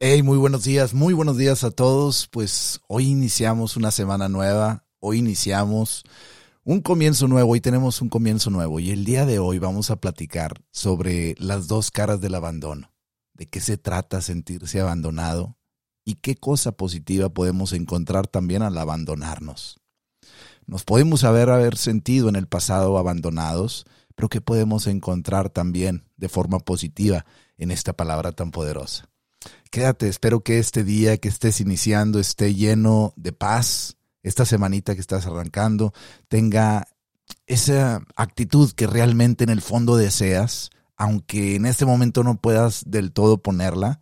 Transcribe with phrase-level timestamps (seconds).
[0.00, 2.28] Hey, muy buenos días, muy buenos días a todos.
[2.28, 6.04] Pues hoy iniciamos una semana nueva, hoy iniciamos
[6.62, 9.96] un comienzo nuevo, hoy tenemos un comienzo nuevo y el día de hoy vamos a
[9.96, 12.92] platicar sobre las dos caras del abandono,
[13.34, 15.58] de qué se trata sentirse abandonado
[16.04, 19.80] y qué cosa positiva podemos encontrar también al abandonarnos.
[20.64, 23.84] Nos podemos haber, haber sentido en el pasado abandonados,
[24.14, 27.26] pero qué podemos encontrar también de forma positiva
[27.56, 29.08] en esta palabra tan poderosa.
[29.70, 35.00] Quédate, espero que este día que estés iniciando esté lleno de paz, esta semanita que
[35.00, 35.92] estás arrancando
[36.28, 36.88] tenga
[37.46, 43.12] esa actitud que realmente en el fondo deseas, aunque en este momento no puedas del
[43.12, 44.00] todo ponerla.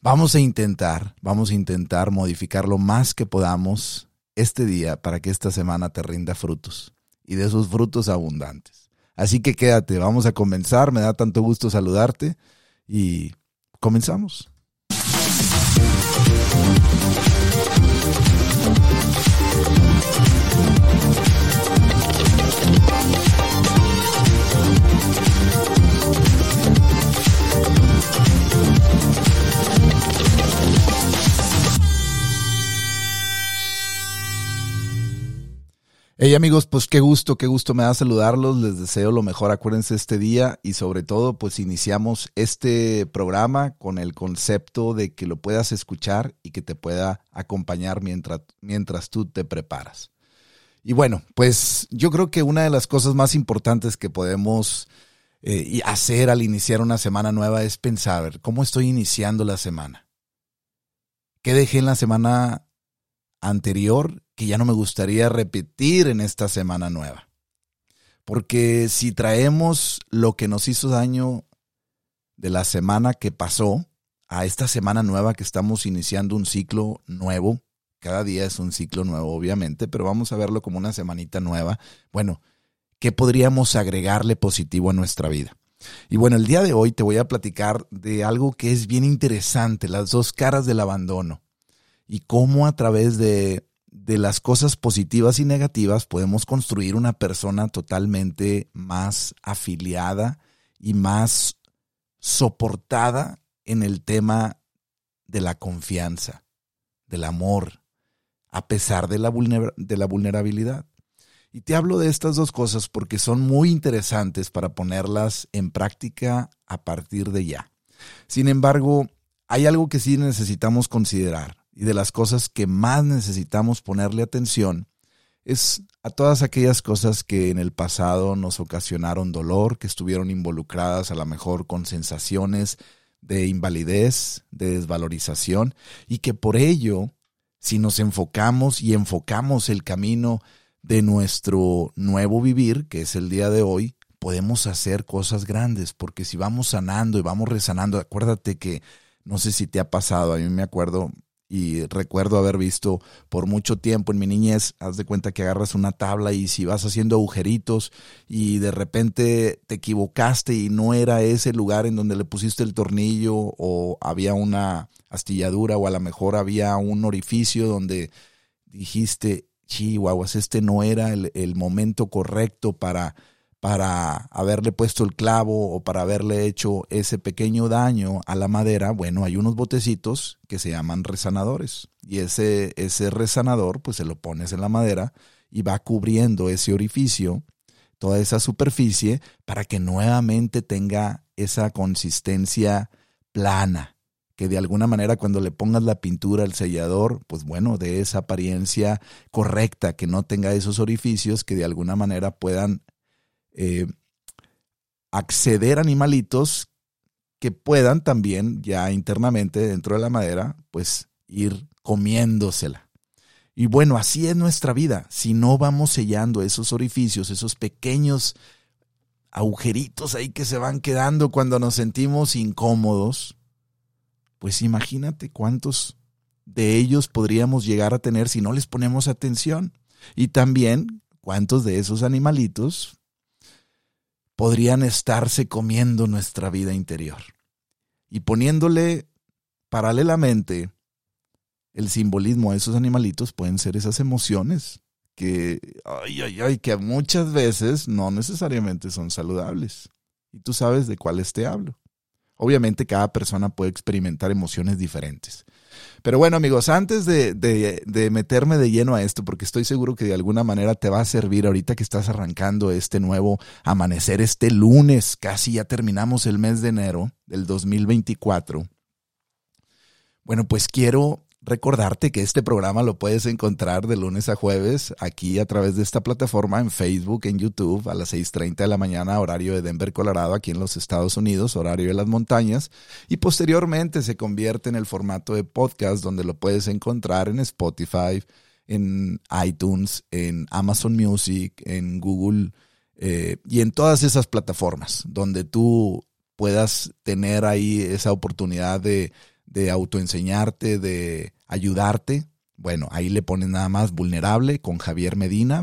[0.00, 5.30] Vamos a intentar, vamos a intentar modificar lo más que podamos este día para que
[5.30, 6.94] esta semana te rinda frutos
[7.24, 8.90] y de esos frutos abundantes.
[9.16, 12.36] Así que quédate, vamos a comenzar, me da tanto gusto saludarte
[12.86, 13.32] y
[13.80, 14.50] comenzamos.
[16.54, 16.83] Bye.
[36.26, 39.94] Hey amigos, pues qué gusto, qué gusto me da saludarlos, les deseo lo mejor, acuérdense
[39.94, 45.36] este día y sobre todo pues iniciamos este programa con el concepto de que lo
[45.36, 50.12] puedas escuchar y que te pueda acompañar mientras, mientras tú te preparas.
[50.82, 54.88] Y bueno, pues yo creo que una de las cosas más importantes que podemos
[55.42, 60.08] eh, hacer al iniciar una semana nueva es pensar, ¿cómo estoy iniciando la semana?
[61.42, 62.66] ¿Qué dejé en la semana
[63.42, 67.28] anterior que ya no me gustaría repetir en esta semana nueva.
[68.24, 71.44] Porque si traemos lo que nos hizo daño
[72.36, 73.86] de la semana que pasó
[74.28, 77.60] a esta semana nueva que estamos iniciando un ciclo nuevo,
[78.00, 81.78] cada día es un ciclo nuevo obviamente, pero vamos a verlo como una semanita nueva.
[82.12, 82.40] Bueno,
[82.98, 85.56] ¿qué podríamos agregarle positivo a nuestra vida?
[86.08, 89.04] Y bueno, el día de hoy te voy a platicar de algo que es bien
[89.04, 91.42] interesante, las dos caras del abandono
[92.06, 97.68] y cómo a través de de las cosas positivas y negativas podemos construir una persona
[97.68, 100.40] totalmente más afiliada
[100.80, 101.58] y más
[102.18, 104.58] soportada en el tema
[105.28, 106.44] de la confianza,
[107.06, 107.82] del amor,
[108.50, 109.32] a pesar de la,
[109.76, 110.86] de la vulnerabilidad.
[111.52, 116.50] Y te hablo de estas dos cosas porque son muy interesantes para ponerlas en práctica
[116.66, 117.70] a partir de ya.
[118.26, 119.06] Sin embargo,
[119.46, 124.88] hay algo que sí necesitamos considerar y de las cosas que más necesitamos ponerle atención
[125.44, 131.10] es a todas aquellas cosas que en el pasado nos ocasionaron dolor, que estuvieron involucradas
[131.10, 132.78] a lo mejor con sensaciones
[133.20, 135.74] de invalidez, de desvalorización,
[136.06, 137.12] y que por ello,
[137.58, 140.40] si nos enfocamos y enfocamos el camino
[140.82, 146.24] de nuestro nuevo vivir, que es el día de hoy, podemos hacer cosas grandes, porque
[146.24, 148.82] si vamos sanando y vamos resanando, acuérdate que
[149.24, 151.10] no sé si te ha pasado, a mí me acuerdo,
[151.48, 155.74] y recuerdo haber visto por mucho tiempo en mi niñez, haz de cuenta que agarras
[155.74, 157.92] una tabla y si vas haciendo agujeritos
[158.26, 162.74] y de repente te equivocaste y no era ese lugar en donde le pusiste el
[162.74, 168.10] tornillo o había una astilladura o a lo mejor había un orificio donde
[168.66, 173.14] dijiste, chihuahuas, este no era el, el momento correcto para
[173.64, 178.90] para haberle puesto el clavo o para haberle hecho ese pequeño daño a la madera,
[178.90, 181.88] bueno, hay unos botecitos que se llaman resanadores.
[182.02, 185.14] Y ese, ese resanador, pues se lo pones en la madera
[185.50, 187.42] y va cubriendo ese orificio,
[187.96, 192.90] toda esa superficie, para que nuevamente tenga esa consistencia
[193.32, 193.96] plana.
[194.36, 198.18] Que de alguna manera cuando le pongas la pintura al sellador, pues bueno, de esa
[198.18, 199.00] apariencia
[199.30, 202.82] correcta, que no tenga esos orificios que de alguna manera puedan
[203.54, 203.86] eh,
[205.10, 206.68] acceder animalitos
[207.38, 212.88] que puedan también ya internamente dentro de la madera, pues ir comiéndosela.
[213.54, 215.06] Y bueno, así es nuestra vida.
[215.10, 218.34] Si no vamos sellando esos orificios, esos pequeños
[219.30, 223.36] agujeritos ahí que se van quedando cuando nos sentimos incómodos,
[224.38, 225.96] pues imagínate cuántos
[226.46, 229.72] de ellos podríamos llegar a tener si no les ponemos atención.
[230.16, 232.98] Y también cuántos de esos animalitos
[234.36, 237.22] podrían estarse comiendo nuestra vida interior.
[238.10, 239.08] Y poniéndole
[239.68, 240.70] paralelamente
[241.72, 244.80] el simbolismo a esos animalitos pueden ser esas emociones
[245.14, 249.88] que, ay, ay, ay, que muchas veces no necesariamente son saludables.
[250.32, 251.78] Y tú sabes de cuáles te hablo.
[252.36, 255.44] Obviamente cada persona puede experimentar emociones diferentes.
[256.04, 260.04] Pero bueno amigos, antes de, de, meterme de lleno a esto, porque estoy seguro que
[260.04, 264.50] de alguna manera te va a servir ahorita que estás arrancando este nuevo amanecer, este
[264.50, 268.64] lunes, casi ya terminamos el mes de enero del 2024.
[270.24, 275.38] Bueno, pues quiero recordarte que este programa lo puedes encontrar de lunes a jueves aquí
[275.38, 279.20] a través de esta plataforma en Facebook, en YouTube, a las 6.30 de la mañana,
[279.20, 282.70] horario de Denver, Colorado, aquí en los Estados Unidos, horario de las montañas,
[283.08, 288.22] y posteriormente se convierte en el formato de podcast donde lo puedes encontrar en Spotify,
[288.66, 292.52] en iTunes, en Amazon Music, en Google
[292.96, 296.04] eh, y en todas esas plataformas donde tú
[296.36, 299.12] puedas tener ahí esa oportunidad de
[299.54, 305.62] de autoenseñarte, de ayudarte, bueno, ahí le pones nada más vulnerable con Javier Medina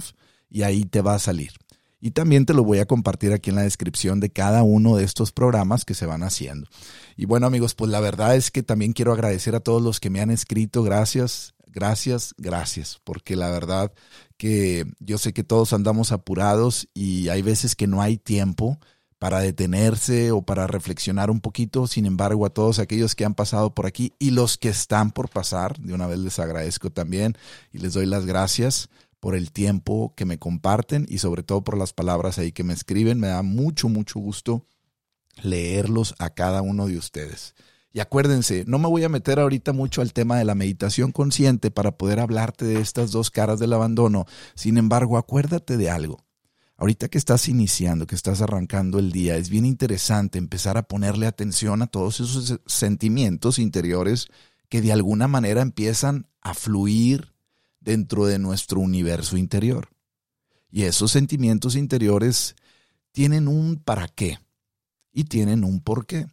[0.49, 1.51] y ahí te va a salir.
[1.99, 5.03] Y también te lo voy a compartir aquí en la descripción de cada uno de
[5.03, 6.67] estos programas que se van haciendo.
[7.15, 10.09] Y bueno amigos, pues la verdad es que también quiero agradecer a todos los que
[10.09, 10.81] me han escrito.
[10.83, 12.99] Gracias, gracias, gracias.
[13.03, 13.93] Porque la verdad
[14.37, 18.79] que yo sé que todos andamos apurados y hay veces que no hay tiempo
[19.21, 21.85] para detenerse o para reflexionar un poquito.
[21.85, 25.29] Sin embargo, a todos aquellos que han pasado por aquí y los que están por
[25.29, 27.37] pasar, de una vez les agradezco también
[27.71, 28.89] y les doy las gracias
[29.19, 32.73] por el tiempo que me comparten y sobre todo por las palabras ahí que me
[32.73, 33.19] escriben.
[33.19, 34.65] Me da mucho, mucho gusto
[35.43, 37.53] leerlos a cada uno de ustedes.
[37.93, 41.69] Y acuérdense, no me voy a meter ahorita mucho al tema de la meditación consciente
[41.69, 44.25] para poder hablarte de estas dos caras del abandono.
[44.55, 46.17] Sin embargo, acuérdate de algo.
[46.81, 51.27] Ahorita que estás iniciando, que estás arrancando el día, es bien interesante empezar a ponerle
[51.27, 54.29] atención a todos esos sentimientos interiores
[54.67, 57.35] que de alguna manera empiezan a fluir
[57.81, 59.89] dentro de nuestro universo interior.
[60.71, 62.55] Y esos sentimientos interiores
[63.11, 64.39] tienen un para qué
[65.13, 66.25] y tienen un por qué.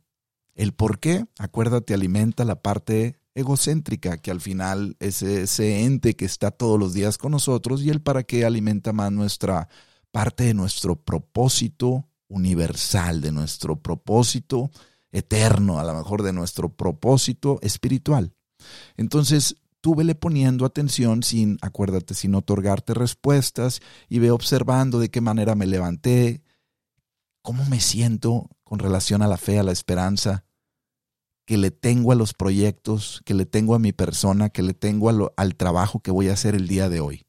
[0.54, 6.24] El por qué, acuérdate, alimenta la parte egocéntrica, que al final es ese ente que
[6.24, 9.68] está todos los días con nosotros, y el para qué alimenta más nuestra
[10.10, 14.70] parte de nuestro propósito universal, de nuestro propósito
[15.10, 18.34] eterno, a lo mejor de nuestro propósito espiritual.
[18.96, 25.20] Entonces, tú vele poniendo atención sin, acuérdate, sin otorgarte respuestas y ve observando de qué
[25.20, 26.42] manera me levanté,
[27.42, 30.44] cómo me siento con relación a la fe, a la esperanza
[31.46, 35.32] que le tengo a los proyectos, que le tengo a mi persona, que le tengo
[35.34, 37.27] al trabajo que voy a hacer el día de hoy.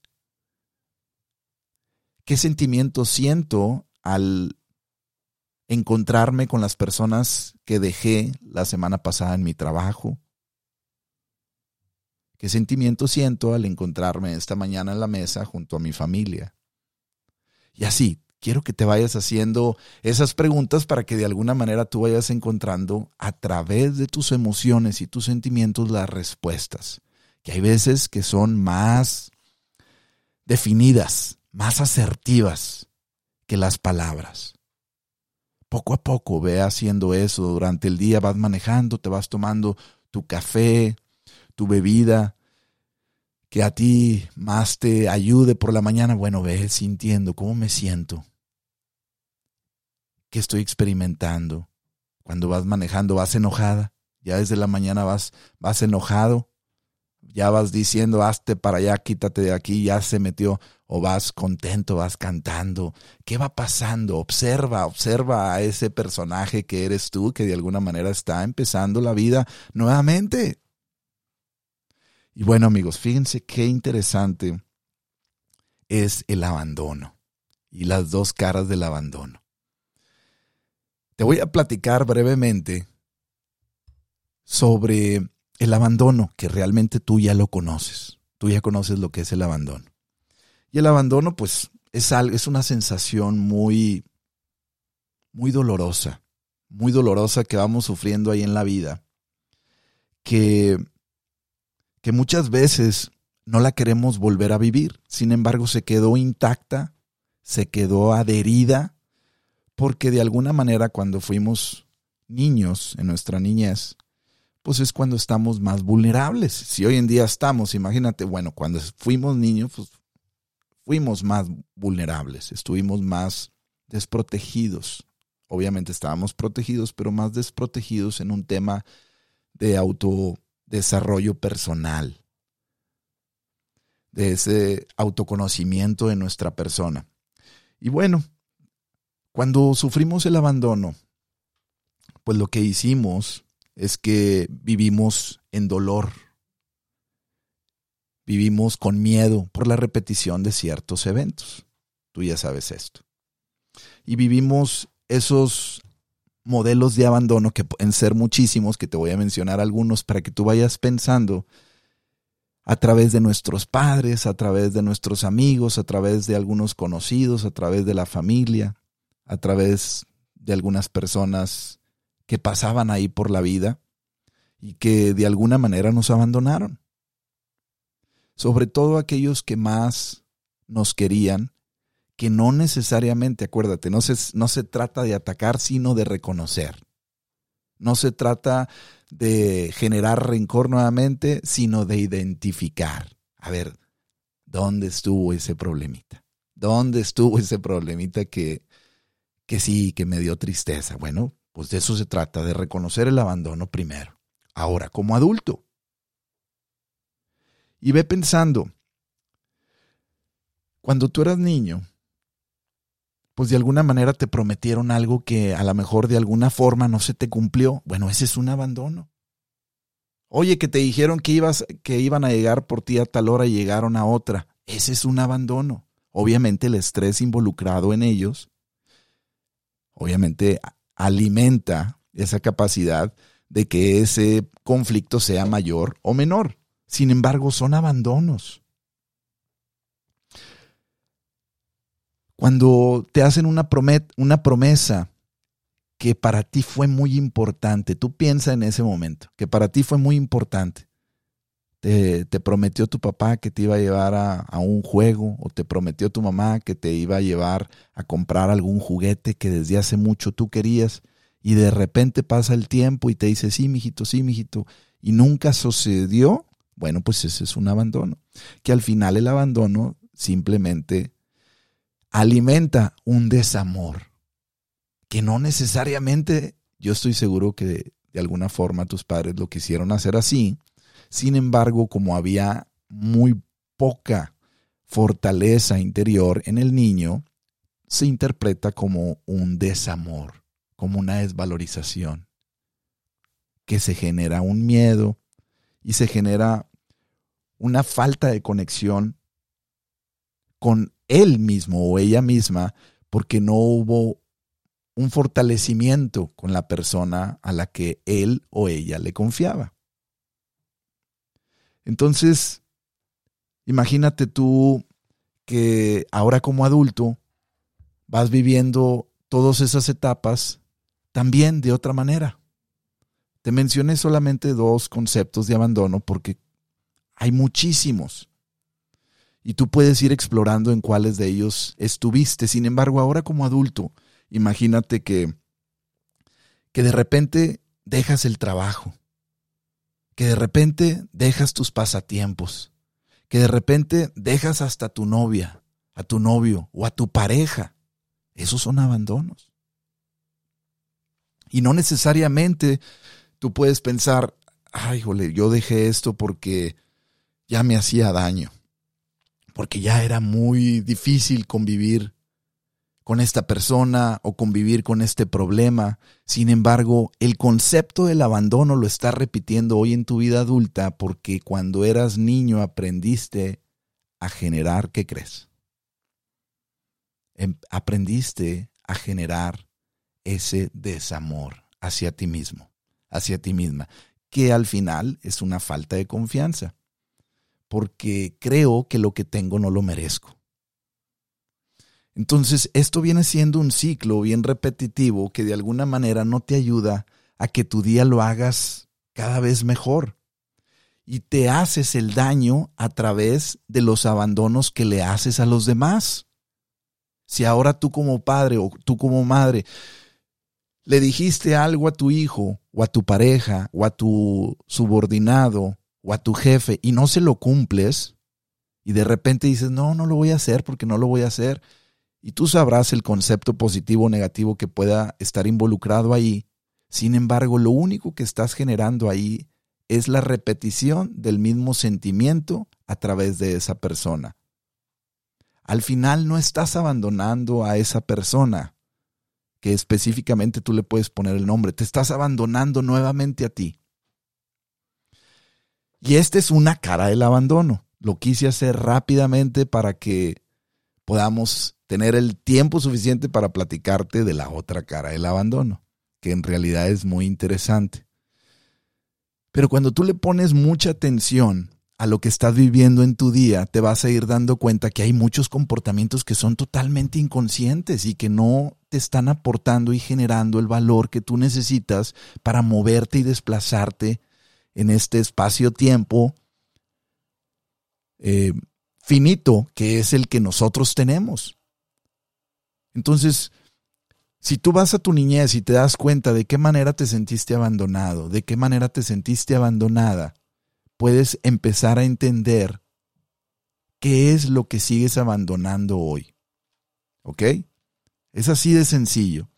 [2.29, 4.55] ¿Qué sentimiento siento al
[5.67, 10.19] encontrarme con las personas que dejé la semana pasada en mi trabajo?
[12.37, 16.53] ¿Qué sentimiento siento al encontrarme esta mañana en la mesa junto a mi familia?
[17.73, 22.01] Y así, quiero que te vayas haciendo esas preguntas para que de alguna manera tú
[22.01, 27.01] vayas encontrando a través de tus emociones y tus sentimientos las respuestas,
[27.41, 29.31] que hay veces que son más
[30.45, 32.87] definidas, más asertivas
[33.45, 34.53] que las palabras.
[35.67, 39.75] Poco a poco ve haciendo eso durante el día, vas manejando, te vas tomando
[40.09, 40.95] tu café,
[41.55, 42.37] tu bebida,
[43.49, 46.15] que a ti más te ayude por la mañana.
[46.15, 48.23] Bueno, ve sintiendo cómo me siento,
[50.29, 51.67] qué estoy experimentando.
[52.23, 53.91] Cuando vas manejando, vas enojada,
[54.21, 56.49] ya desde la mañana vas, vas enojado,
[57.19, 61.97] ya vas diciendo, hazte para allá, quítate de aquí, ya se metió o vas contento,
[61.97, 62.95] vas cantando.
[63.23, 64.17] ¿Qué va pasando?
[64.17, 69.13] Observa, observa a ese personaje que eres tú, que de alguna manera está empezando la
[69.13, 70.59] vida nuevamente.
[72.33, 74.63] Y bueno amigos, fíjense qué interesante
[75.89, 77.19] es el abandono
[77.69, 79.43] y las dos caras del abandono.
[81.15, 82.87] Te voy a platicar brevemente
[84.43, 85.29] sobre
[85.59, 88.17] el abandono, que realmente tú ya lo conoces.
[88.39, 89.88] Tú ya conoces lo que es el abandono.
[90.71, 94.03] Y el abandono, pues, es, algo, es una sensación muy,
[95.31, 96.21] muy dolorosa,
[96.69, 99.03] muy dolorosa que vamos sufriendo ahí en la vida,
[100.23, 100.77] que,
[102.01, 103.11] que muchas veces
[103.45, 104.99] no la queremos volver a vivir.
[105.07, 106.93] Sin embargo, se quedó intacta,
[107.41, 108.95] se quedó adherida,
[109.75, 111.87] porque de alguna manera cuando fuimos
[112.27, 113.95] niños en nuestra niñez,
[114.61, 116.53] pues es cuando estamos más vulnerables.
[116.53, 119.89] Si hoy en día estamos, imagínate, bueno, cuando fuimos niños, pues
[120.89, 123.51] fuimos más vulnerables, estuvimos más
[123.89, 125.07] desprotegidos.
[125.45, 128.83] Obviamente estábamos protegidos, pero más desprotegidos en un tema
[129.53, 132.25] de autodesarrollo personal,
[134.11, 137.05] de ese autoconocimiento de nuestra persona.
[137.79, 138.23] Y bueno,
[139.31, 140.95] cuando sufrimos el abandono,
[142.23, 146.13] pues lo que hicimos es que vivimos en dolor,
[148.29, 151.65] vivimos con miedo por la repetición de ciertos eventos.
[152.11, 153.01] Tú ya sabes esto.
[154.05, 155.81] Y vivimos esos
[156.43, 160.29] modelos de abandono que pueden ser muchísimos, que te voy a mencionar algunos para que
[160.29, 161.47] tú vayas pensando
[162.65, 167.45] a través de nuestros padres, a través de nuestros amigos, a través de algunos conocidos,
[167.45, 168.75] a través de la familia,
[169.25, 170.05] a través
[170.35, 171.79] de algunas personas
[172.27, 173.79] que pasaban ahí por la vida
[174.59, 176.79] y que de alguna manera nos abandonaron.
[178.39, 180.23] Sobre todo aquellos que más
[180.65, 181.51] nos querían,
[182.15, 186.87] que no necesariamente, acuérdate, no se, no se trata de atacar, sino de reconocer.
[187.79, 188.69] No se trata
[189.09, 193.17] de generar rencor nuevamente, sino de identificar.
[193.39, 193.77] A ver,
[194.45, 196.23] ¿dónde estuvo ese problemita?
[196.55, 198.63] ¿Dónde estuvo ese problemita que,
[199.47, 200.95] que sí, que me dio tristeza?
[200.95, 204.17] Bueno, pues de eso se trata, de reconocer el abandono primero.
[204.53, 205.65] Ahora, como adulto.
[207.79, 208.71] Y ve pensando,
[210.81, 211.81] cuando tú eras niño,
[213.35, 216.99] pues de alguna manera te prometieron algo que a lo mejor de alguna forma no
[216.99, 217.81] se te cumplió.
[217.85, 219.09] Bueno, ese es un abandono.
[220.27, 223.45] Oye, que te dijeron que ibas, que iban a llegar por ti a tal hora
[223.45, 224.47] y llegaron a otra.
[224.67, 225.87] Ese es un abandono.
[226.11, 228.49] Obviamente el estrés involucrado en ellos,
[229.93, 230.59] obviamente
[230.95, 233.13] alimenta esa capacidad
[233.47, 236.58] de que ese conflicto sea mayor o menor.
[236.89, 238.63] Sin embargo, son abandonos.
[242.35, 243.69] Cuando te hacen una,
[244.17, 245.11] una promesa
[245.99, 249.99] que para ti fue muy importante, tú piensa en ese momento, que para ti fue
[249.99, 250.87] muy importante.
[251.79, 255.63] Te, prometió tu papá que te iba a llevar a, a, un juego o te
[255.63, 259.95] prometió tu mamá que te iba a llevar a comprar algún juguete que desde hace
[259.95, 261.03] mucho tú querías
[261.41, 264.65] y de repente pasa el tiempo y te dice, sí, mijito, sí, mijito,
[265.01, 266.45] y nunca sucedió,
[266.79, 268.17] bueno, pues ese es un abandono.
[268.63, 271.11] Que al final el abandono simplemente
[272.09, 274.09] alimenta un desamor
[275.09, 280.15] que no necesariamente, yo estoy seguro que de, alguna forma tus padres lo quisieron hacer
[280.15, 280.57] así,
[281.09, 283.41] sin embargo, como había muy
[283.77, 284.35] poca
[284.85, 287.23] fortaleza interior en el niño,
[287.87, 290.43] se interpreta como un desamor,
[290.75, 292.27] como una desvalorización,
[293.65, 295.17] que se genera un miedo
[295.83, 296.68] y se genera
[297.59, 299.17] una falta de conexión
[300.57, 302.73] con él mismo o ella misma
[303.09, 304.21] porque no hubo
[304.95, 309.73] un fortalecimiento con la persona a la que él o ella le confiaba.
[311.85, 312.63] Entonces,
[313.65, 314.85] imagínate tú
[315.45, 317.17] que ahora como adulto
[318.07, 320.59] vas viviendo todas esas etapas
[321.11, 322.39] también de otra manera.
[323.41, 326.37] Te mencioné solamente dos conceptos de abandono porque
[327.19, 328.29] hay muchísimos
[329.43, 332.47] y tú puedes ir explorando en cuáles de ellos estuviste.
[332.47, 333.91] Sin embargo, ahora como adulto,
[334.29, 335.35] imagínate que,
[336.71, 338.93] que de repente dejas el trabajo,
[340.15, 342.71] que de repente dejas tus pasatiempos,
[343.27, 345.61] que de repente dejas hasta tu novia,
[345.95, 347.75] a tu novio o a tu pareja.
[348.35, 349.51] Esos son abandonos.
[351.49, 352.79] Y no necesariamente
[353.39, 354.37] tú puedes pensar,
[354.71, 356.75] ay, jole, yo dejé esto porque
[357.49, 358.51] ya me hacía daño
[359.53, 362.13] porque ya era muy difícil convivir
[363.03, 365.99] con esta persona o convivir con este problema.
[366.25, 371.41] Sin embargo, el concepto del abandono lo estás repitiendo hoy en tu vida adulta porque
[371.41, 373.61] cuando eras niño aprendiste
[374.21, 375.49] a generar, ¿qué crees?
[377.35, 379.67] Em, aprendiste a generar
[380.23, 382.71] ese desamor hacia ti mismo,
[383.09, 383.89] hacia ti misma,
[384.29, 386.75] que al final es una falta de confianza
[387.69, 390.37] porque creo que lo que tengo no lo merezco.
[392.15, 397.05] Entonces, esto viene siendo un ciclo bien repetitivo que de alguna manera no te ayuda
[397.37, 400.17] a que tu día lo hagas cada vez mejor.
[401.05, 405.65] Y te haces el daño a través de los abandonos que le haces a los
[405.65, 406.27] demás.
[407.25, 409.65] Si ahora tú como padre o tú como madre
[410.83, 416.13] le dijiste algo a tu hijo o a tu pareja o a tu subordinado o
[416.13, 418.15] a tu jefe y no se lo cumples
[418.83, 421.27] y de repente dices, no, no lo voy a hacer porque no lo voy a
[421.27, 421.61] hacer,
[422.21, 426.45] y tú sabrás el concepto positivo o negativo que pueda estar involucrado ahí.
[426.89, 429.47] Sin embargo, lo único que estás generando ahí
[429.87, 434.35] es la repetición del mismo sentimiento a través de esa persona.
[435.63, 438.75] Al final no estás abandonando a esa persona,
[439.61, 441.73] que específicamente tú le puedes poner el nombre.
[441.73, 443.78] Te estás abandonando nuevamente a ti.
[446.01, 447.85] Y esta es una cara del abandono.
[447.99, 450.41] Lo quise hacer rápidamente para que
[451.05, 455.81] podamos tener el tiempo suficiente para platicarte de la otra cara del abandono,
[456.21, 458.05] que en realidad es muy interesante.
[459.51, 463.65] Pero cuando tú le pones mucha atención a lo que estás viviendo en tu día,
[463.65, 468.15] te vas a ir dando cuenta que hay muchos comportamientos que son totalmente inconscientes y
[468.15, 473.23] que no te están aportando y generando el valor que tú necesitas para moverte y
[473.23, 474.21] desplazarte
[474.75, 476.35] en este espacio-tiempo
[478.19, 478.53] eh,
[479.01, 481.57] finito que es el que nosotros tenemos.
[482.93, 483.51] Entonces,
[484.39, 487.55] si tú vas a tu niñez y te das cuenta de qué manera te sentiste
[487.55, 490.33] abandonado, de qué manera te sentiste abandonada,
[490.97, 492.81] puedes empezar a entender
[493.99, 496.35] qué es lo que sigues abandonando hoy.
[497.23, 497.43] ¿Ok?
[498.31, 499.48] Es así de sencillo.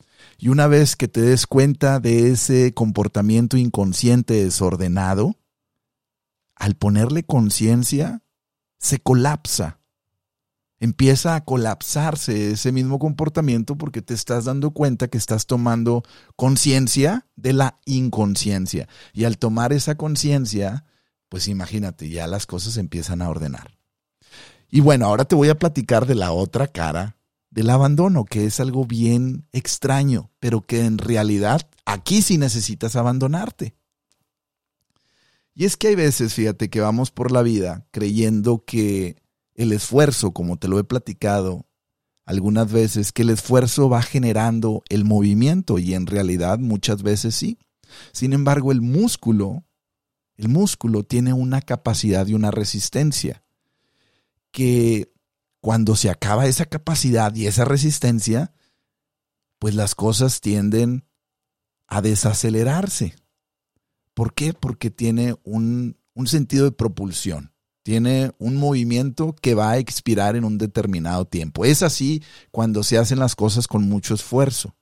[0.42, 5.36] Y una vez que te des cuenta de ese comportamiento inconsciente desordenado,
[6.56, 8.24] al ponerle conciencia,
[8.80, 9.82] se colapsa.
[10.80, 16.02] Empieza a colapsarse ese mismo comportamiento porque te estás dando cuenta que estás tomando
[16.36, 18.90] conciencia de la inconsciencia.
[19.14, 20.86] Y al tomar esa conciencia,
[21.30, 23.78] pues imagínate, ya las cosas empiezan a ordenar.
[24.72, 27.21] Y bueno, ahora te voy a platicar de la otra cara
[27.52, 33.76] del abandono, que es algo bien extraño, pero que en realidad aquí sí necesitas abandonarte.
[35.54, 39.18] Y es que hay veces, fíjate, que vamos por la vida creyendo que
[39.54, 41.68] el esfuerzo, como te lo he platicado
[42.26, 47.60] algunas veces, que el esfuerzo va generando el movimiento y en realidad muchas veces sí.
[48.14, 49.66] Sin embargo, el músculo
[50.42, 53.44] el músculo tiene una capacidad y una resistencia
[54.50, 55.11] que
[55.62, 58.52] cuando se acaba esa capacidad y esa resistencia,
[59.60, 61.06] pues las cosas tienden
[61.88, 63.16] a desacelerarse.
[64.16, 64.54] ¿Por qué?
[64.54, 67.54] Porque tiene un, un sentido de propulsión,
[67.84, 71.64] tiene un movimiento que va a expirar en un determinado tiempo.
[71.64, 74.76] Es así cuando se hacen las cosas con mucho esfuerzo,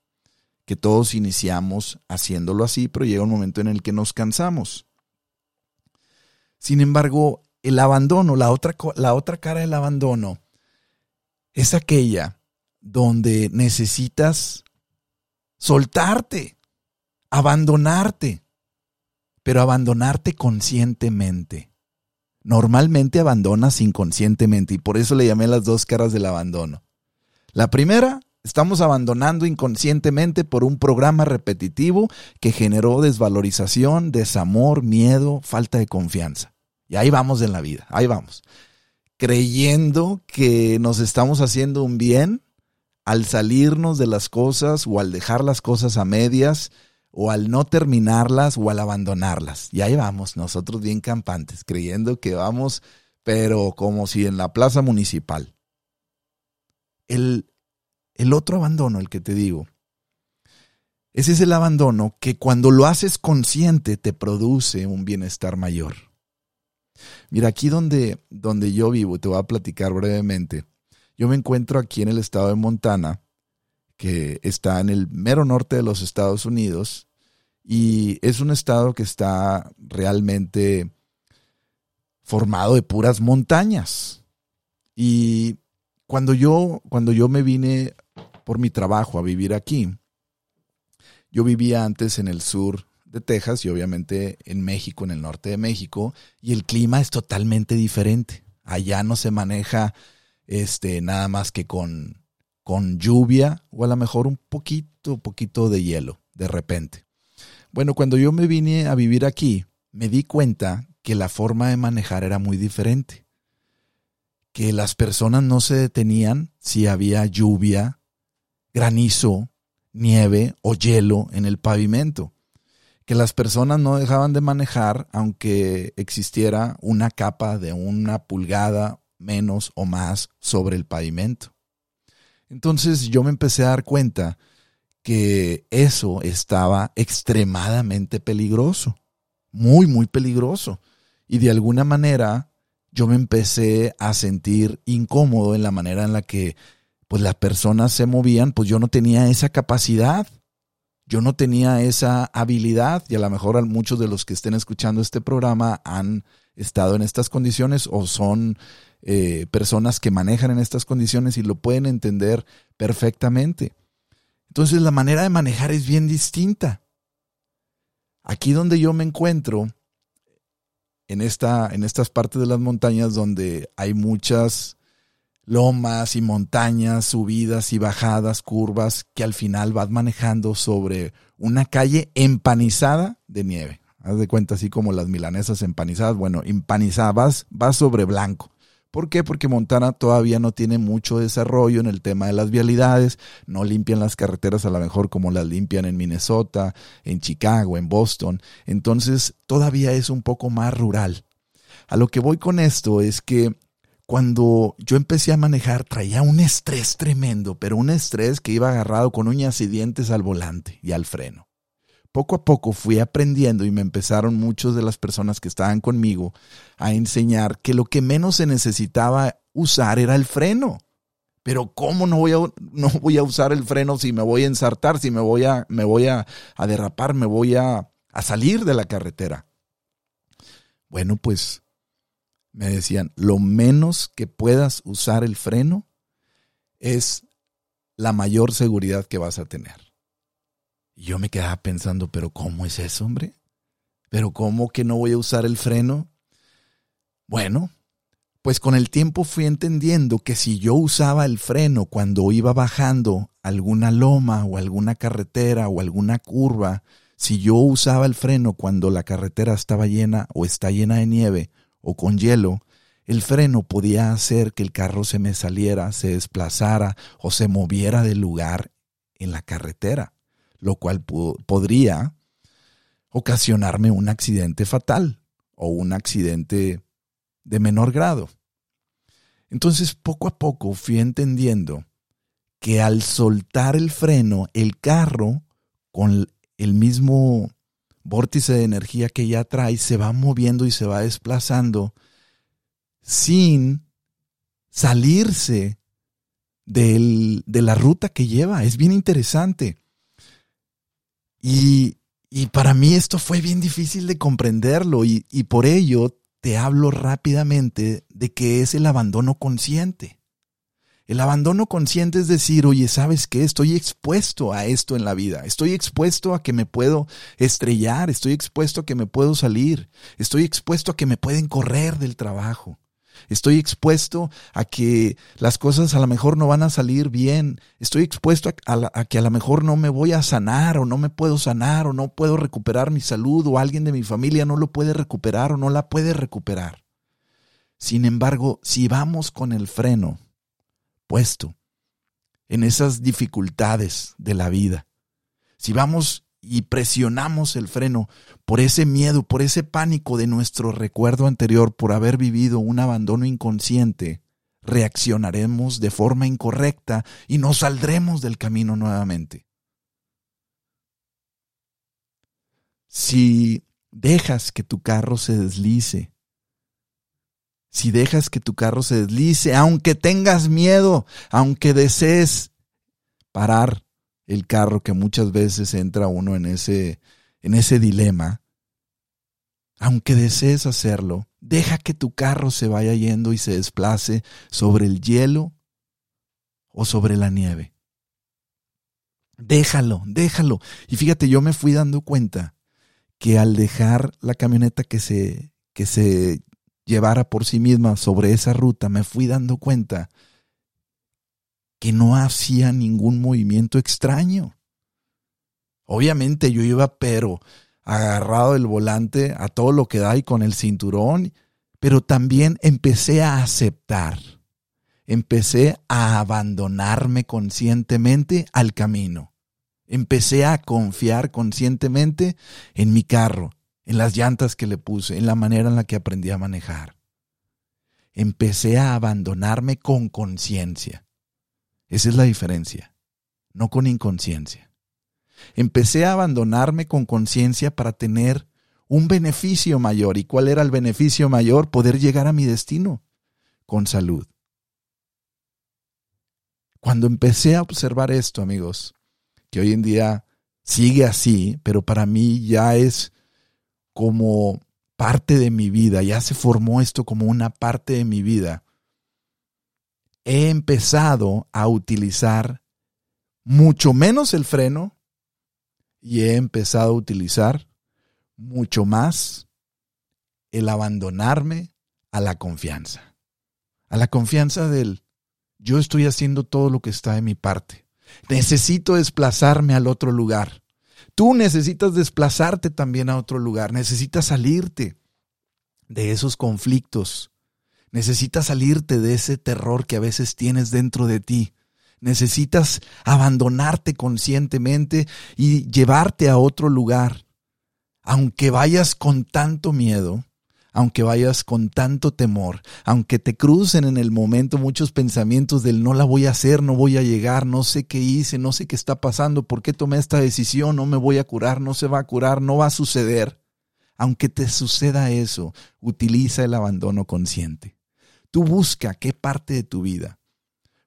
[0.65, 4.85] que todos iniciamos haciéndolo así, pero llega un momento en el que nos cansamos.
[6.57, 10.39] Sin embargo, el abandono, la otra, la otra cara del abandono,
[11.59, 12.39] es aquella
[12.79, 14.63] donde necesitas
[15.57, 16.57] soltarte,
[17.29, 18.45] abandonarte,
[19.43, 21.73] pero abandonarte conscientemente.
[22.43, 26.81] Normalmente abandonas inconscientemente y por eso le llamé las dos caras del abandono.
[27.51, 32.07] La primera, estamos abandonando inconscientemente por un programa repetitivo
[32.39, 36.53] que generó desvalorización, desamor, miedo, falta de confianza.
[36.87, 38.43] Y ahí vamos en la vida, ahí vamos.
[39.19, 42.41] Creyendo que nos estamos haciendo un bien
[43.03, 46.71] al salirnos de las cosas o al dejar las cosas a medias
[47.11, 49.73] o al no terminarlas o al abandonarlas.
[49.73, 52.81] Y ahí vamos, nosotros bien campantes, creyendo que vamos,
[53.23, 55.53] pero como si en la plaza municipal.
[57.09, 57.51] El,
[58.13, 59.67] el otro abandono, el que te digo,
[61.11, 66.08] ese es el abandono que cuando lo haces consciente te produce un bienestar mayor.
[67.29, 70.65] Mira, aquí donde, donde yo vivo, te voy a platicar brevemente.
[71.17, 73.21] Yo me encuentro aquí en el estado de Montana,
[73.97, 77.07] que está en el mero norte de los Estados Unidos,
[77.63, 80.91] y es un estado que está realmente
[82.23, 84.23] formado de puras montañas.
[84.95, 85.57] Y
[86.07, 87.93] cuando yo, cuando yo me vine
[88.43, 89.95] por mi trabajo a vivir aquí,
[91.31, 95.49] yo vivía antes en el sur de Texas y obviamente en México, en el norte
[95.49, 98.43] de México, y el clima es totalmente diferente.
[98.63, 99.93] Allá no se maneja
[100.45, 102.23] este, nada más que con,
[102.63, 107.05] con lluvia o a lo mejor un poquito, poquito de hielo de repente.
[107.71, 111.77] Bueno, cuando yo me vine a vivir aquí, me di cuenta que la forma de
[111.77, 113.25] manejar era muy diferente.
[114.51, 117.99] Que las personas no se detenían si había lluvia,
[118.73, 119.49] granizo,
[119.93, 122.33] nieve o hielo en el pavimento
[123.09, 129.71] que las personas no dejaban de manejar aunque existiera una capa de una pulgada menos
[129.73, 131.55] o más sobre el pavimento.
[132.49, 134.37] Entonces yo me empecé a dar cuenta
[135.01, 138.95] que eso estaba extremadamente peligroso,
[139.51, 140.79] muy, muy peligroso.
[141.27, 142.51] Y de alguna manera
[142.91, 146.55] yo me empecé a sentir incómodo en la manera en la que
[147.07, 150.27] pues las personas se movían, pues yo no tenía esa capacidad
[151.09, 155.01] yo no tenía esa habilidad y a lo mejor muchos de los que estén escuchando
[155.01, 156.23] este programa han
[156.55, 158.59] estado en estas condiciones o son
[159.01, 162.45] eh, personas que manejan en estas condiciones y lo pueden entender
[162.77, 163.73] perfectamente.
[164.49, 166.81] Entonces la manera de manejar es bien distinta.
[168.23, 169.67] Aquí donde yo me encuentro,
[171.07, 174.77] en, esta, en estas partes de las montañas donde hay muchas
[175.49, 182.11] lomas y montañas, subidas y bajadas, curvas, que al final vas manejando sobre una calle
[182.13, 183.81] empanizada de nieve.
[184.03, 186.15] Haz de cuenta así como las milanesas empanizadas.
[186.15, 188.51] Bueno, empanizadas, vas sobre blanco.
[188.91, 189.23] ¿Por qué?
[189.23, 193.99] Porque Montana todavía no tiene mucho desarrollo en el tema de las vialidades, no limpian
[193.99, 198.39] las carreteras a lo mejor como las limpian en Minnesota, en Chicago, en Boston.
[198.67, 201.25] Entonces todavía es un poco más rural.
[201.87, 203.55] A lo que voy con esto es que
[204.09, 209.11] cuando yo empecé a manejar traía un estrés tremendo, pero un estrés que iba agarrado
[209.11, 211.47] con uñas y dientes al volante y al freno
[212.11, 216.33] poco a poco fui aprendiendo y me empezaron muchas de las personas que estaban conmigo
[216.77, 220.79] a enseñar que lo que menos se necesitaba usar era el freno.
[221.43, 222.37] Pero ¿cómo no voy a,
[222.71, 225.67] no voy a usar el freno si me voy a ensartar, si me voy a,
[225.69, 229.45] me voy a, a derrapar, me voy a, a salir de la carretera?
[230.89, 231.61] Bueno, pues
[232.51, 235.87] me decían, lo menos que puedas usar el freno
[236.79, 237.25] es
[237.95, 239.93] la mayor seguridad que vas a tener.
[240.95, 243.33] Y yo me quedaba pensando, pero ¿cómo es eso, hombre?
[244.09, 246.07] ¿Pero cómo que no voy a usar el freno?
[247.27, 247.69] Bueno,
[248.41, 253.29] pues con el tiempo fui entendiendo que si yo usaba el freno cuando iba bajando
[253.43, 256.83] alguna loma o alguna carretera o alguna curva,
[257.15, 261.51] si yo usaba el freno cuando la carretera estaba llena o está llena de nieve
[261.81, 262.59] o con hielo,
[263.05, 268.03] el freno podía hacer que el carro se me saliera, se desplazara o se moviera
[268.03, 268.71] del lugar
[269.15, 270.13] en la carretera
[270.59, 272.15] lo cual podría
[273.09, 275.19] ocasionarme un accidente fatal
[275.55, 276.81] o un accidente
[277.43, 278.29] de menor grado.
[279.49, 281.85] Entonces, poco a poco fui entendiendo
[282.59, 285.43] que al soltar el freno, el carro,
[285.91, 287.49] con el mismo
[288.09, 291.93] vórtice de energía que ya trae, se va moviendo y se va desplazando
[293.01, 293.85] sin
[294.69, 295.79] salirse
[296.65, 298.63] de la ruta que lleva.
[298.63, 299.77] Es bien interesante.
[301.41, 301.95] Y,
[302.51, 308.05] para mí esto fue bien difícil de comprenderlo y, y por ello te hablo rápidamente
[308.09, 310.18] de que es el abandono consciente.
[311.09, 313.43] El abandono consciente es decir, oye, ¿sabes qué?
[313.43, 315.41] Estoy expuesto a esto en la vida.
[315.43, 318.11] Estoy expuesto a que me puedo estrellar.
[318.11, 319.89] Estoy expuesto a que me puedo salir.
[320.19, 322.77] Estoy expuesto a que me pueden correr del trabajo.
[323.27, 327.59] Estoy expuesto a que las cosas a lo mejor no van a salir bien.
[327.79, 331.09] Estoy expuesto a, que a lo mejor no me voy a sanar o no me
[331.09, 334.71] puedo sanar o no puedo recuperar mi salud o alguien de mi familia no lo
[334.71, 336.83] puede recuperar o no la puede recuperar.
[337.79, 340.19] Sin embargo, si vamos con el freno
[341.09, 341.57] puesto
[342.49, 344.85] en esas dificultades de la vida,
[345.57, 348.07] si vamos y presionamos el freno
[348.45, 353.25] por ese miedo, por ese pánico de nuestro recuerdo anterior, por haber vivido un abandono
[353.25, 354.21] inconsciente,
[354.61, 359.47] reaccionaremos de forma incorrecta y nos saldremos del camino nuevamente.
[362.87, 366.11] Si dejas que tu carro se deslice,
[367.69, 372.51] si dejas que tu carro se deslice, aunque tengas miedo, aunque desees
[373.31, 373.83] parar,
[374.29, 376.99] el carro que muchas veces entra uno en ese,
[377.41, 378.43] en ese dilema,
[379.79, 385.01] aunque desees hacerlo, deja que tu carro se vaya yendo y se desplace sobre el
[385.01, 385.51] hielo
[386.69, 387.73] o sobre la nieve.
[389.37, 390.59] Déjalo, déjalo.
[390.87, 392.55] Y fíjate, yo me fui dando cuenta
[393.17, 396.43] que al dejar la camioneta que se, que se
[396.89, 400.09] llevara por sí misma sobre esa ruta, me fui dando cuenta
[401.79, 404.57] que no hacía ningún movimiento extraño.
[405.85, 407.39] Obviamente yo iba, pero
[407.83, 411.31] agarrado del volante a todo lo que da y con el cinturón,
[411.79, 414.19] pero también empecé a aceptar,
[415.05, 419.33] empecé a abandonarme conscientemente al camino,
[419.87, 422.35] empecé a confiar conscientemente
[422.73, 423.51] en mi carro,
[423.89, 426.95] en las llantas que le puse, en la manera en la que aprendí a manejar.
[428.13, 431.07] Empecé a abandonarme con conciencia.
[431.87, 432.93] Esa es la diferencia,
[433.51, 434.71] no con inconsciencia.
[435.55, 438.47] Empecé a abandonarme con conciencia para tener
[438.87, 440.19] un beneficio mayor.
[440.19, 441.71] ¿Y cuál era el beneficio mayor?
[441.71, 443.01] Poder llegar a mi destino
[443.65, 444.27] con salud.
[446.79, 448.93] Cuando empecé a observar esto, amigos,
[449.49, 450.25] que hoy en día
[450.61, 453.13] sigue así, pero para mí ya es
[453.93, 454.61] como
[454.95, 458.63] parte de mi vida, ya se formó esto como una parte de mi vida
[460.29, 462.61] he empezado a utilizar
[463.43, 464.95] mucho menos el freno
[466.01, 467.67] y he empezado a utilizar
[468.37, 469.47] mucho más
[470.51, 471.73] el abandonarme
[472.11, 473.15] a la confianza.
[473.89, 475.03] A la confianza del
[475.57, 477.87] yo estoy haciendo todo lo que está de mi parte.
[478.29, 480.61] Necesito desplazarme al otro lugar.
[481.19, 483.73] Tú necesitas desplazarte también a otro lugar.
[483.73, 484.95] Necesitas salirte
[485.89, 487.29] de esos conflictos.
[487.91, 491.53] Necesitas salirte de ese terror que a veces tienes dentro de ti.
[491.99, 497.25] Necesitas abandonarte conscientemente y llevarte a otro lugar.
[498.01, 500.23] Aunque vayas con tanto miedo,
[500.71, 505.93] aunque vayas con tanto temor, aunque te crucen en el momento muchos pensamientos del no
[505.93, 508.75] la voy a hacer, no voy a llegar, no sé qué hice, no sé qué
[508.75, 511.99] está pasando, por qué tomé esta decisión, no me voy a curar, no se va
[511.99, 513.41] a curar, no va a suceder.
[513.97, 517.75] Aunque te suceda eso, utiliza el abandono consciente.
[518.31, 520.19] Tú busca qué parte de tu vida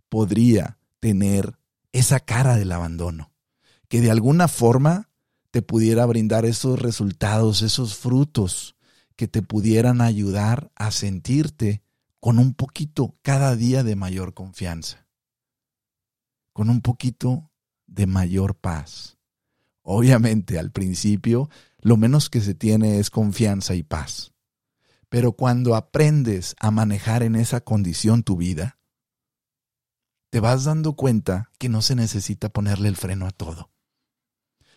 [0.08, 1.58] podría tener
[1.92, 3.32] esa cara del abandono,
[3.88, 5.10] que de alguna forma
[5.50, 8.76] te pudiera brindar esos resultados, esos frutos
[9.16, 11.82] que te pudieran ayudar a sentirte
[12.20, 15.06] con un poquito cada día de mayor confianza,
[16.52, 17.50] con un poquito
[17.86, 19.18] de mayor paz.
[19.82, 24.32] Obviamente al principio lo menos que se tiene es confianza y paz.
[25.08, 28.78] Pero cuando aprendes a manejar en esa condición tu vida,
[30.30, 33.70] te vas dando cuenta que no se necesita ponerle el freno a todo.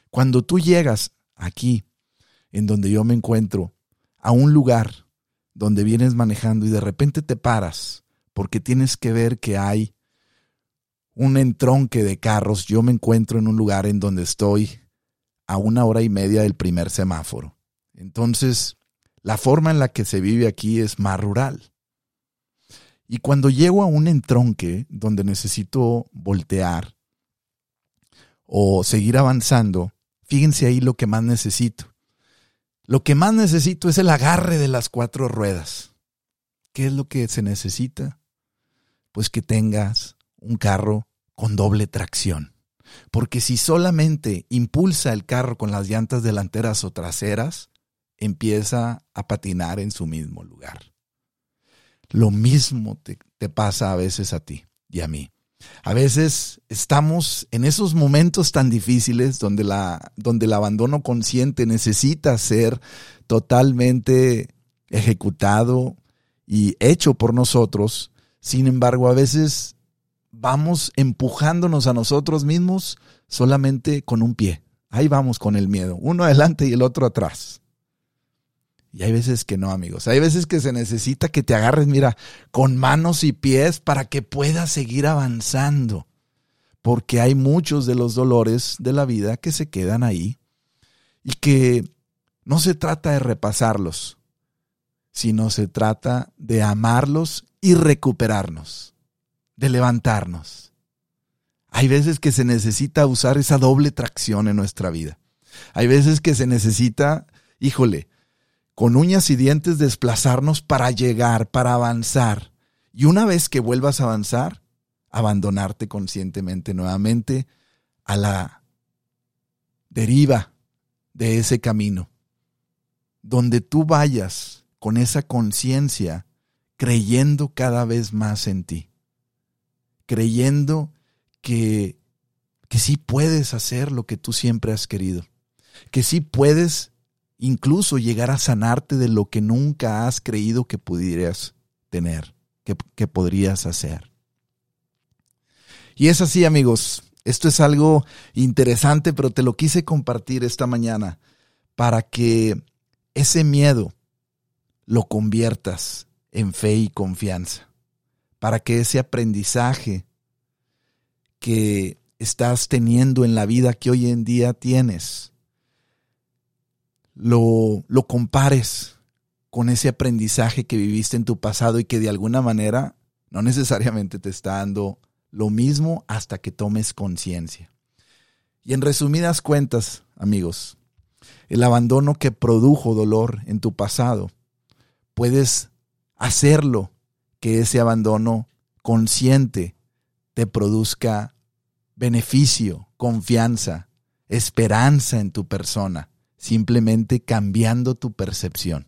[0.09, 1.85] Cuando tú llegas aquí,
[2.51, 3.74] en donde yo me encuentro,
[4.25, 5.05] a un lugar
[5.53, 9.93] donde vienes manejando y de repente te paras porque tienes que ver que hay
[11.13, 14.81] un entronque de carros, yo me encuentro en un lugar en donde estoy
[15.45, 17.55] a una hora y media del primer semáforo.
[17.93, 18.77] Entonces,
[19.21, 21.71] la forma en la que se vive aquí es más rural.
[23.07, 26.97] Y cuando llego a un entronque donde necesito voltear
[28.47, 29.91] o seguir avanzando,
[30.23, 31.94] fíjense ahí lo que más necesito.
[32.87, 35.93] Lo que más necesito es el agarre de las cuatro ruedas.
[36.73, 38.19] ¿Qué es lo que se necesita?
[39.11, 42.53] Pues que tengas un carro con doble tracción.
[43.11, 47.69] Porque si solamente impulsa el carro con las llantas delanteras o traseras,
[48.17, 50.93] empieza a patinar en su mismo lugar.
[52.09, 53.17] Lo mismo te,
[53.49, 55.31] pasa a veces a ti y a mí.
[55.83, 62.37] A veces estamos en esos momentos tan difíciles donde, la, donde el abandono consciente necesita
[62.37, 62.81] ser
[63.27, 64.49] totalmente
[64.89, 65.95] ejecutado
[66.47, 68.11] y hecho por nosotros.
[68.39, 69.75] Sin embargo, a veces
[70.31, 72.97] vamos empujándonos a nosotros mismos
[73.27, 74.61] solamente con un pie.
[74.89, 77.61] Ahí vamos con el miedo, uno adelante y el otro atrás.
[78.95, 80.07] Y hay veces que no, amigos.
[80.07, 82.15] Hay veces que se necesita que te agarres, mira,
[82.51, 86.07] con manos y pies para que puedas seguir avanzando.
[86.81, 90.39] Porque hay muchos de los dolores de la vida que se quedan ahí
[91.25, 91.91] y que
[92.45, 94.17] no se trata de repasarlos,
[95.11, 98.93] sino se trata de amarlos y recuperarnos,
[99.57, 100.71] de levantarnos.
[101.67, 105.19] Hay veces que se necesita usar esa doble tracción en nuestra vida.
[105.73, 107.27] Hay veces que se necesita,
[107.59, 108.07] híjole,
[108.75, 112.51] con uñas y dientes desplazarnos para llegar, para avanzar.
[112.93, 114.61] Y una vez que vuelvas a avanzar,
[115.09, 117.47] abandonarte conscientemente nuevamente
[118.03, 118.63] a la
[119.89, 120.51] deriva
[121.13, 122.09] de ese camino.
[123.21, 126.25] Donde tú vayas con esa conciencia
[126.75, 128.89] creyendo cada vez más en ti.
[130.05, 130.91] Creyendo
[131.39, 131.97] que,
[132.67, 135.25] que sí puedes hacer lo que tú siempre has querido.
[135.91, 136.91] Que sí puedes
[137.45, 141.53] incluso llegar a sanarte de lo que nunca has creído que pudieras
[141.89, 144.11] tener, que, podrías hacer.
[145.95, 147.03] Y es así, amigos.
[147.23, 148.03] Esto es algo
[148.33, 151.19] interesante, pero te lo quise compartir esta mañana
[151.75, 152.61] para que
[153.13, 153.93] ese miedo
[154.87, 157.69] lo conviertas en fe y confianza,
[158.39, 160.05] para que ese aprendizaje
[161.39, 165.34] que estás teniendo en la vida que hoy en día tienes,
[167.15, 168.99] lo, lo compares
[169.49, 172.95] con ese aprendizaje que viviste en tu pasado y que de alguna manera
[173.29, 174.99] no necesariamente te está dando
[175.31, 177.71] lo mismo hasta que tomes conciencia.
[178.63, 180.77] Y en resumidas cuentas, amigos,
[181.47, 184.29] el abandono que produjo dolor en tu pasado,
[185.13, 185.69] puedes
[186.15, 186.91] hacerlo
[187.39, 188.49] que ese abandono
[188.81, 189.75] consciente
[190.33, 191.35] te produzca
[191.95, 193.87] beneficio, confianza,
[194.27, 196.09] esperanza en tu persona
[196.45, 198.87] simplemente cambiando tu percepción,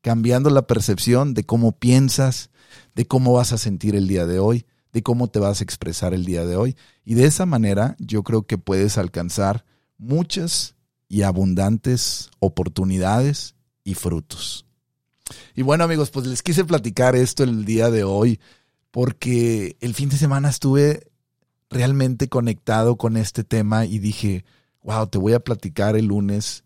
[0.00, 2.50] cambiando la percepción de cómo piensas,
[2.96, 6.12] de cómo vas a sentir el día de hoy, de cómo te vas a expresar
[6.12, 6.76] el día de hoy.
[7.04, 9.64] Y de esa manera yo creo que puedes alcanzar
[9.96, 10.74] muchas
[11.08, 14.66] y abundantes oportunidades y frutos.
[15.54, 18.40] Y bueno amigos, pues les quise platicar esto el día de hoy
[18.90, 21.12] porque el fin de semana estuve
[21.70, 24.44] realmente conectado con este tema y dije,
[24.82, 26.64] wow, te voy a platicar el lunes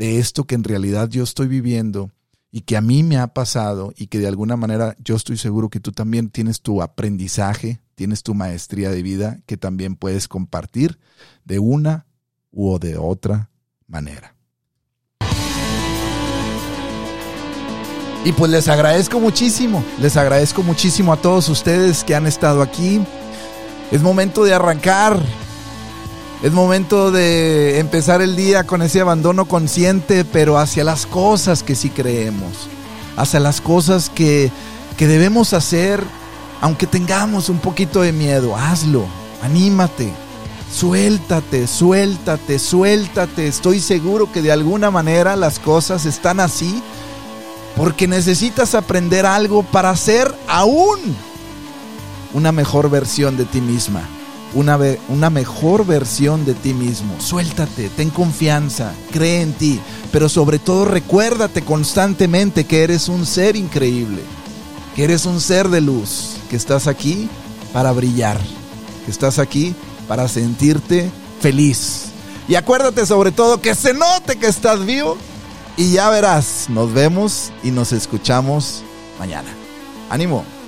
[0.00, 2.10] de esto que en realidad yo estoy viviendo
[2.50, 5.68] y que a mí me ha pasado y que de alguna manera yo estoy seguro
[5.68, 10.98] que tú también tienes tu aprendizaje, tienes tu maestría de vida que también puedes compartir
[11.44, 12.06] de una
[12.50, 13.50] u de otra
[13.86, 14.34] manera.
[18.24, 23.02] Y pues les agradezco muchísimo, les agradezco muchísimo a todos ustedes que han estado aquí.
[23.90, 25.20] Es momento de arrancar,
[26.42, 31.74] es momento de empezar el día con ese abandono consciente, pero hacia las cosas que
[31.74, 32.68] sí creemos,
[33.16, 34.50] hacia las cosas que,
[34.96, 36.02] que debemos hacer,
[36.62, 38.56] aunque tengamos un poquito de miedo.
[38.56, 39.04] Hazlo,
[39.42, 40.10] anímate,
[40.72, 43.46] suéltate, suéltate, suéltate.
[43.46, 46.82] Estoy seguro que de alguna manera las cosas están así
[47.76, 50.98] porque necesitas aprender algo para ser aún
[52.32, 54.08] una mejor versión de ti misma.
[54.52, 57.14] Una, una mejor versión de ti mismo.
[57.20, 63.54] Suéltate, ten confianza, cree en ti, pero sobre todo recuérdate constantemente que eres un ser
[63.54, 64.22] increíble,
[64.96, 67.28] que eres un ser de luz, que estás aquí
[67.72, 68.38] para brillar,
[69.04, 69.74] que estás aquí
[70.08, 71.10] para sentirte
[71.40, 72.06] feliz.
[72.48, 75.16] Y acuérdate sobre todo que se note que estás vivo
[75.76, 78.82] y ya verás, nos vemos y nos escuchamos
[79.18, 79.48] mañana.
[80.10, 80.59] Ánimo.